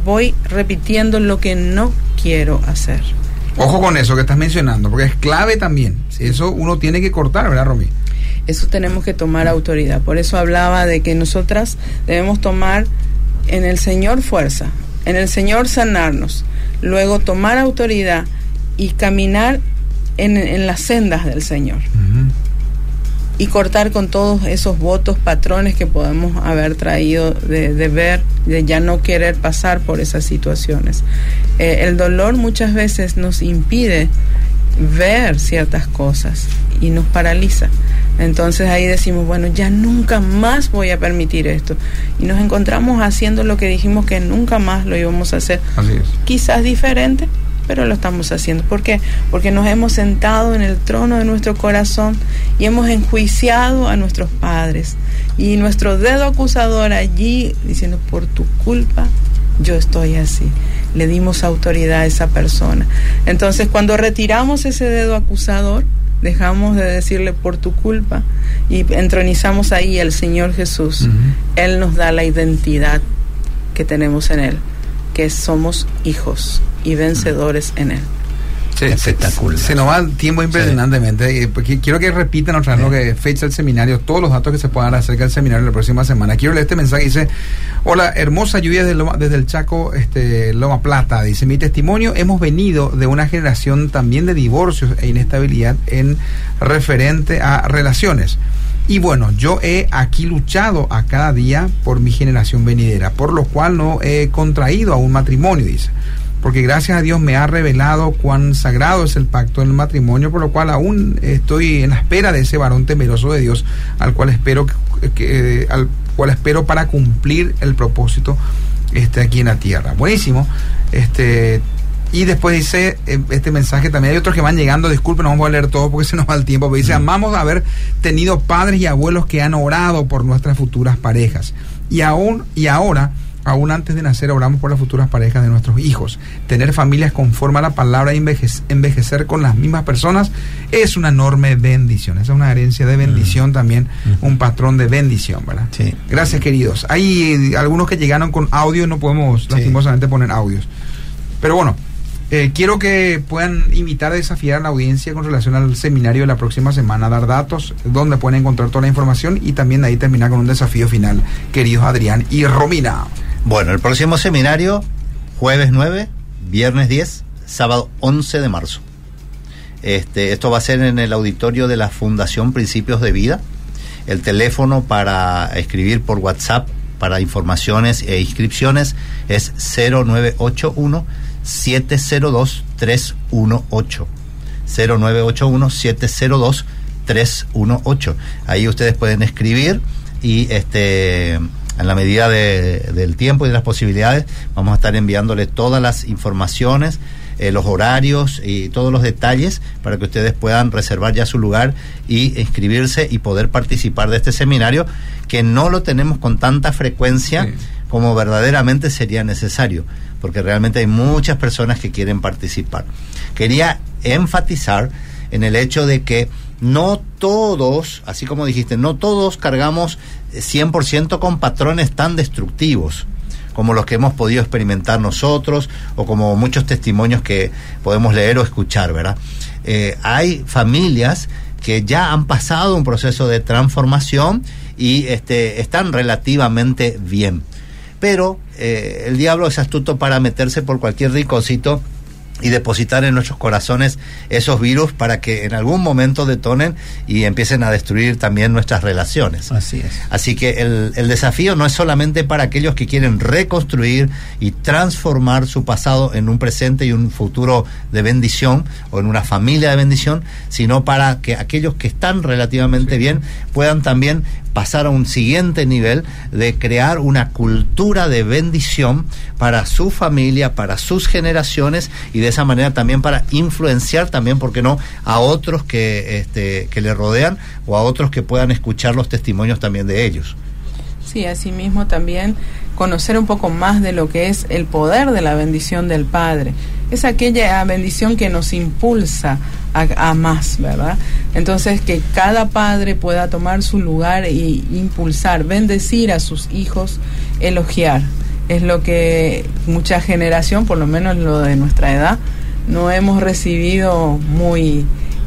[0.04, 1.90] voy repitiendo lo que no
[2.22, 3.00] quiero hacer.
[3.56, 5.96] Ojo con eso que estás mencionando, porque es clave también.
[6.18, 7.86] Eso uno tiene que cortar, ¿verdad, Romy?
[8.46, 10.00] Eso tenemos que tomar autoridad.
[10.02, 11.76] Por eso hablaba de que nosotras
[12.06, 12.86] debemos tomar
[13.48, 14.70] en el Señor fuerza
[15.04, 16.44] en el Señor sanarnos,
[16.82, 18.24] luego tomar autoridad
[18.76, 19.60] y caminar
[20.16, 21.78] en, las sendas del Señor.
[23.38, 28.80] Y cortar con todos esos votos, patrones que podemos haber traído de, ver, de ya
[28.80, 31.04] no querer pasar por esas situaciones.
[31.58, 34.10] Eh, el dolor muchas veces nos impide
[34.80, 36.46] ver ciertas cosas
[36.80, 37.68] y nos paraliza.
[38.18, 41.76] Entonces ahí decimos, bueno, ya nunca más voy a permitir esto.
[42.18, 45.60] Y nos encontramos haciendo lo que dijimos que nunca más lo íbamos a hacer.
[45.76, 46.02] Así es.
[46.24, 47.28] Quizás diferente,
[47.66, 48.62] pero lo estamos haciendo.
[48.64, 49.00] ¿Por qué?
[49.30, 52.16] Porque nos hemos sentado en el trono de nuestro corazón
[52.58, 54.96] y hemos enjuiciado a nuestros padres.
[55.38, 59.06] Y nuestro dedo acusador allí diciendo, por tu culpa,
[59.62, 60.50] yo estoy así.
[60.94, 62.86] Le dimos autoridad a esa persona.
[63.26, 65.84] Entonces, cuando retiramos ese dedo acusador,
[66.22, 68.22] dejamos de decirle por tu culpa
[68.68, 71.08] y entronizamos ahí al Señor Jesús.
[71.56, 73.00] Él nos da la identidad
[73.74, 74.58] que tenemos en Él,
[75.14, 78.00] que somos hijos y vencedores en Él.
[78.80, 79.58] Sí, Espectacular.
[79.58, 81.50] Se, nos va el tiempo impresionantemente.
[81.66, 81.78] Sí.
[81.82, 82.90] Quiero que repitan otra vez sí.
[82.90, 85.66] lo que fecha el seminario, todos los datos que se puedan dar acerca del seminario
[85.66, 86.36] la próxima semana.
[86.36, 87.04] Quiero leer este mensaje.
[87.04, 87.28] Dice:
[87.84, 91.22] Hola, hermosa lluvia desde, Loma, desde el Chaco, este, Loma Plata.
[91.22, 96.16] Dice: Mi testimonio, hemos venido de una generación también de divorcios e inestabilidad en
[96.58, 98.38] referente a relaciones.
[98.88, 103.44] Y bueno, yo he aquí luchado a cada día por mi generación venidera, por lo
[103.44, 105.90] cual no he contraído a un matrimonio, dice
[106.42, 110.40] porque gracias a Dios me ha revelado cuán sagrado es el pacto del matrimonio, por
[110.40, 113.64] lo cual aún estoy en la espera de ese varón temeroso de Dios,
[113.98, 118.36] al cual espero que, que al cual espero para cumplir el propósito
[118.92, 119.94] este aquí en la tierra.
[119.96, 120.46] Buenísimo.
[120.92, 121.60] Este
[122.12, 125.50] y después dice este mensaje también hay otros que van llegando, disculpen, no vamos a
[125.50, 127.62] leer todo porque se nos va el tiempo, pero dice, amamos haber
[128.00, 131.54] tenido padres y abuelos que han orado por nuestras futuras parejas.
[131.88, 133.12] Y aún y ahora
[133.44, 136.18] aún antes de nacer oramos por las futuras parejas de nuestros hijos.
[136.46, 140.30] Tener familias conforme a la palabra envejecer, envejecer con las mismas personas
[140.72, 142.18] es una enorme bendición.
[142.18, 143.52] Esa es una herencia de bendición mm.
[143.52, 143.88] también,
[144.20, 145.66] un patrón de bendición, ¿verdad?
[145.70, 145.94] Sí.
[146.08, 146.86] Gracias, queridos.
[146.88, 149.48] Hay algunos que llegaron con audio, no podemos sí.
[149.50, 150.68] lastimosamente poner audios.
[151.40, 151.76] Pero bueno,
[152.32, 156.26] eh, quiero que puedan invitar a desafiar a la audiencia con relación al seminario de
[156.28, 160.30] la próxima semana, dar datos, donde pueden encontrar toda la información y también ahí terminar
[160.30, 161.22] con un desafío final,
[161.52, 163.06] queridos Adrián y Romina.
[163.44, 164.84] Bueno, el próximo seminario,
[165.38, 166.08] jueves 9,
[166.50, 168.80] viernes 10, sábado 11 de marzo.
[169.82, 173.40] Este, esto va a ser en el auditorio de la Fundación Principios de Vida.
[174.06, 176.68] El teléfono para escribir por WhatsApp
[176.98, 178.94] para informaciones e inscripciones
[179.28, 181.06] es 0981
[181.42, 184.06] 702 318.
[184.66, 186.64] 0981 702
[187.06, 188.16] 318.
[188.46, 189.80] Ahí ustedes pueden escribir
[190.22, 191.40] y este
[191.80, 194.24] en la medida de, del tiempo y de las posibilidades,
[194.54, 197.00] vamos a estar enviándole todas las informaciones,
[197.38, 201.72] eh, los horarios y todos los detalles para que ustedes puedan reservar ya su lugar
[202.06, 204.84] y inscribirse y poder participar de este seminario,
[205.26, 207.52] que no lo tenemos con tanta frecuencia sí.
[207.88, 209.86] como verdaderamente sería necesario,
[210.20, 212.84] porque realmente hay muchas personas que quieren participar.
[213.34, 214.90] Quería enfatizar
[215.30, 216.28] en el hecho de que
[216.60, 219.98] no todos, así como dijiste, no todos cargamos
[220.32, 223.06] 100% con patrones tan destructivos
[223.54, 227.50] como los que hemos podido experimentar nosotros o como muchos testimonios que
[227.82, 229.18] podemos leer o escuchar, ¿verdad?
[229.64, 231.28] Eh, hay familias
[231.62, 234.44] que ya han pasado un proceso de transformación
[234.78, 237.42] y este, están relativamente bien.
[237.98, 241.82] Pero eh, el diablo es astuto para meterse por cualquier ricocito
[242.42, 246.76] y depositar en nuestros corazones esos virus para que en algún momento detonen
[247.06, 249.52] y empiecen a destruir también nuestras relaciones.
[249.52, 249.92] Así es.
[250.10, 255.46] Así que el, el, desafío no es solamente para aquellos que quieren reconstruir y transformar
[255.46, 259.76] su pasado en un presente y un futuro de bendición o en una familia de
[259.76, 262.98] bendición, sino para que aquellos que están relativamente sí.
[262.98, 263.20] bien
[263.52, 269.06] puedan también pasar a un siguiente nivel de crear una cultura de bendición
[269.38, 274.52] para su familia, para sus generaciones y de esa manera también para influenciar también, ¿por
[274.52, 278.94] qué no?, a otros que, este, que le rodean o a otros que puedan escuchar
[278.94, 280.36] los testimonios también de ellos.
[281.04, 282.36] Sí, asimismo también
[282.76, 286.54] conocer un poco más de lo que es el poder de la bendición del Padre.
[286.90, 289.38] Es aquella bendición que nos impulsa
[289.72, 290.98] a, más, ¿verdad?
[291.34, 296.98] Entonces que cada padre pueda tomar su lugar y impulsar, bendecir a sus hijos,
[297.38, 298.02] elogiar.
[298.48, 302.18] Es lo que mucha generación, por lo menos lo de nuestra edad,
[302.66, 304.84] no hemos recibido muy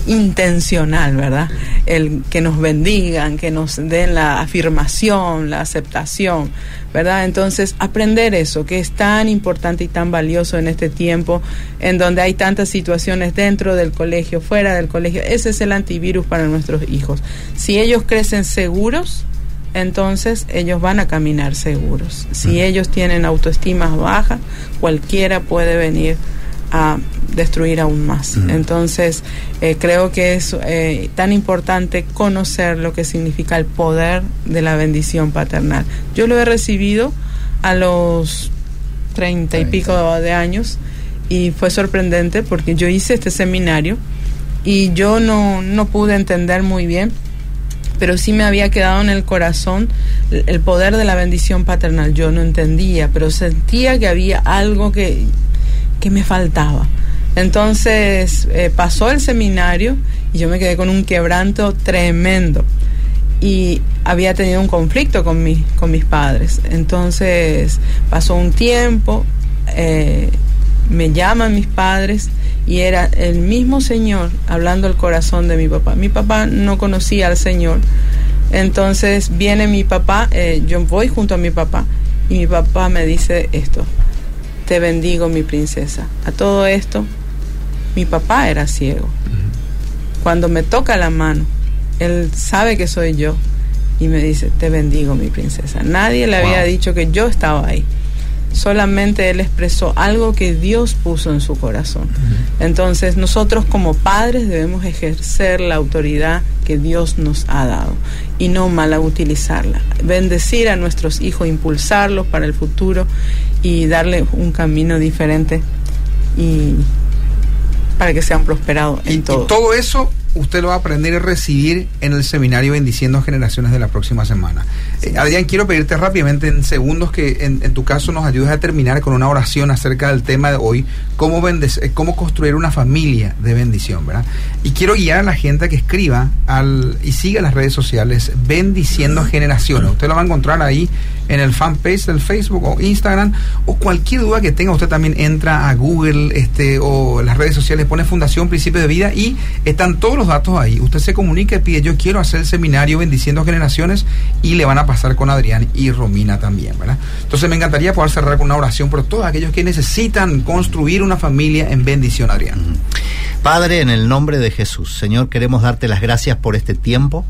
[0.08, 1.50] intencional, ¿verdad?
[1.86, 6.52] El que nos bendigan, que nos den la afirmación, la aceptación,
[6.94, 7.26] ¿verdad?
[7.26, 11.42] Entonces, aprender eso, que es tan importante y tan valioso en este tiempo,
[11.80, 16.26] en donde hay tantas situaciones dentro del colegio, fuera del colegio, ese es el antivirus
[16.26, 17.22] para nuestros hijos.
[17.56, 19.26] Si ellos crecen seguros,
[19.74, 22.28] entonces ellos van a caminar seguros.
[22.32, 24.40] Si ellos tienen autoestima baja,
[24.80, 26.18] cualquiera puede venir
[26.72, 26.98] a
[27.36, 28.38] destruir aún más.
[28.48, 29.24] Entonces,
[29.62, 34.76] eh, creo que es eh, tan importante conocer lo que significa el poder de la
[34.76, 35.86] bendición paternal.
[36.16, 37.12] Yo lo he recibido
[37.62, 38.52] a los
[39.14, 40.80] treinta y pico de años
[41.30, 43.98] y fue sorprendente porque yo hice este seminario
[44.64, 47.12] y yo no, no pude entender muy bien,
[48.00, 49.88] pero sí me había quedado en el corazón
[50.32, 52.14] el poder de la bendición paternal.
[52.14, 55.26] Yo no entendía, pero sentía que había algo que
[56.04, 56.86] que me faltaba.
[57.36, 59.98] Entonces eh, pasó el seminario
[60.34, 62.64] y yo me quedé con un quebranto tremendo
[63.42, 65.44] y había tenido un conflicto con,
[65.76, 66.62] con mis padres.
[66.70, 67.80] Entonces
[68.10, 69.26] pasó un tiempo,
[69.76, 70.30] eh,
[70.90, 72.30] me llaman mis padres
[72.66, 75.96] y era el mismo Señor hablando al corazón de mi papá.
[75.96, 77.80] Mi papá no conocía al Señor.
[78.52, 81.86] Entonces viene mi papá, eh, yo voy junto a mi papá
[82.30, 83.84] y mi papá me dice esto,
[84.68, 86.08] te bendigo mi princesa.
[86.26, 87.06] A todo esto,
[87.96, 89.08] mi papá era ciego.
[90.24, 91.46] Cuando me toca la mano,
[92.00, 93.36] él sabe que soy yo
[94.00, 95.84] y me dice, te bendigo mi princesa.
[95.84, 97.86] Nadie le había dicho que yo estaba ahí.
[98.54, 102.08] Solamente él expresó algo que Dios puso en su corazón.
[102.60, 107.96] Entonces nosotros como padres debemos ejercer la autoridad que Dios nos ha dado
[108.38, 109.82] y no mal utilizarla.
[110.04, 113.08] Bendecir a nuestros hijos, impulsarlos para el futuro
[113.64, 115.62] y darle un camino diferente
[116.38, 116.76] y
[117.98, 119.44] para que sean prosperados en todo.
[119.44, 123.72] Y todo eso usted lo va a aprender y recibir en el seminario Bendiciendo Generaciones
[123.72, 124.66] de la próxima semana.
[125.02, 129.02] Eh, Adrián, quiero pedirte rápidamente en segundos que en, tu caso nos ayudes a terminar
[129.02, 130.86] con una oración acerca del tema de hoy,
[131.18, 134.26] cómo, eh, cómo construir una familia de bendición, ¿verdad?
[134.64, 138.32] Y quiero guiar a la gente a que escriba al, y siga las redes sociales
[138.48, 139.92] Bendiciendo Generaciones.
[139.92, 140.90] Usted lo va a encontrar ahí
[141.30, 143.34] en el fanpage del Facebook o Instagram
[143.66, 147.86] o cualquier duda que tenga usted también entra a Google este o las redes sociales
[147.86, 150.80] pone Fundación Principio de Vida y están todos los datos ahí.
[150.80, 154.06] Usted se comunica y pide yo quiero hacer el seminario Bendiciendo Generaciones
[154.42, 156.98] y le van a pasar con Adrián y Romina también, ¿verdad?
[157.24, 161.18] Entonces me encantaría poder cerrar con una oración por todos aquellos que necesitan construir una
[161.18, 162.60] familia en bendición, Adrián.
[163.42, 167.26] Padre, en el nombre de Jesús, Señor, queremos darte las gracias por este tiempo.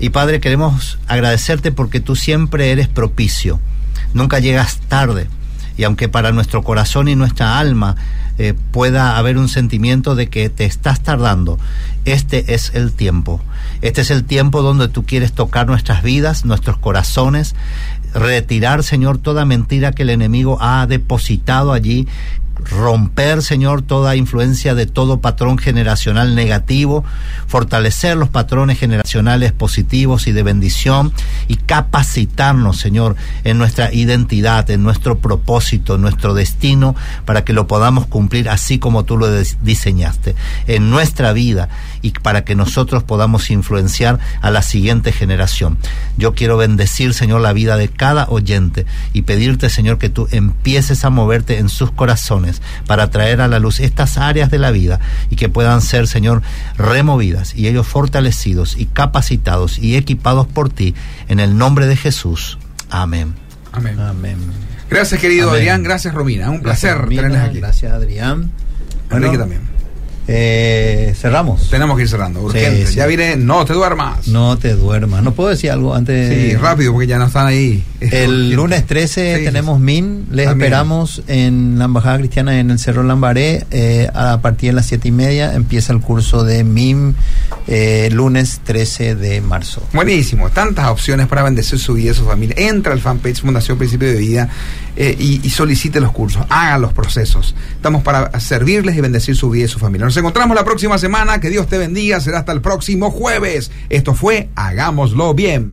[0.00, 3.58] Y Padre, queremos agradecerte porque tú siempre eres propicio,
[4.12, 5.26] nunca llegas tarde.
[5.76, 7.96] Y aunque para nuestro corazón y nuestra alma
[8.38, 11.58] eh, pueda haber un sentimiento de que te estás tardando,
[12.04, 13.40] este es el tiempo.
[13.82, 17.54] Este es el tiempo donde tú quieres tocar nuestras vidas, nuestros corazones,
[18.14, 22.08] retirar, Señor, toda mentira que el enemigo ha depositado allí,
[22.64, 27.04] romper, Señor, toda influencia de todo patrón generacional negativo,
[27.46, 31.12] fortalecer los patrones generacionales positivos y de bendición
[31.46, 36.94] y capacitarnos, Señor, en nuestra identidad, en nuestro propósito, en nuestro destino,
[37.24, 39.28] para que lo podamos cumplir así como tú lo
[39.62, 40.34] diseñaste,
[40.66, 41.68] en nuestra vida
[42.02, 45.78] y para que nosotros podamos influenciar a la siguiente generación.
[46.16, 51.04] Yo quiero bendecir, Señor, la vida de cada oyente y pedirte, Señor, que tú empieces
[51.04, 52.47] a moverte en sus corazones
[52.86, 56.42] para traer a la luz estas áreas de la vida y que puedan ser, Señor,
[56.76, 60.94] removidas y ellos fortalecidos y capacitados y equipados por ti
[61.28, 62.58] en el nombre de Jesús.
[62.90, 63.34] Amén.
[63.72, 63.98] Amén.
[64.00, 64.38] Amén.
[64.90, 65.82] Gracias, querido Adrián.
[65.82, 66.50] Gracias, Romina.
[66.50, 67.58] Un placer tenerles aquí.
[67.58, 68.50] Gracias, Adrián.
[69.10, 69.77] Enrique también.
[70.30, 71.70] Eh, cerramos.
[71.70, 72.92] Tenemos que ir cerrando, urgente.
[72.92, 74.28] Ya viene, no te duermas.
[74.28, 75.22] No te duermas.
[75.22, 76.28] ¿No puedo decir algo antes?
[76.28, 77.82] Sí, rápido, porque ya no están ahí.
[78.00, 80.26] el lunes 13 tenemos MIN.
[80.30, 83.64] Les esperamos en la Embajada Cristiana en el Cerro Lambaré.
[83.70, 87.16] Eh, a partir de las siete y media empieza el curso de MIN,
[87.66, 89.82] eh, lunes 13 de marzo.
[89.94, 90.50] Buenísimo.
[90.50, 92.54] Tantas opciones para bendecir su vida y su familia.
[92.58, 94.48] Entra al fanpage Fundación Principio de Vida
[95.00, 96.44] eh, y, solicite los cursos.
[96.48, 97.54] Haga los procesos.
[97.72, 101.40] Estamos para servirles y bendecir su vida y su familia encontramos la próxima semana.
[101.40, 102.20] Que Dios te bendiga.
[102.20, 103.70] Será hasta el próximo jueves.
[103.88, 105.66] Esto fue Hagámoslo bien.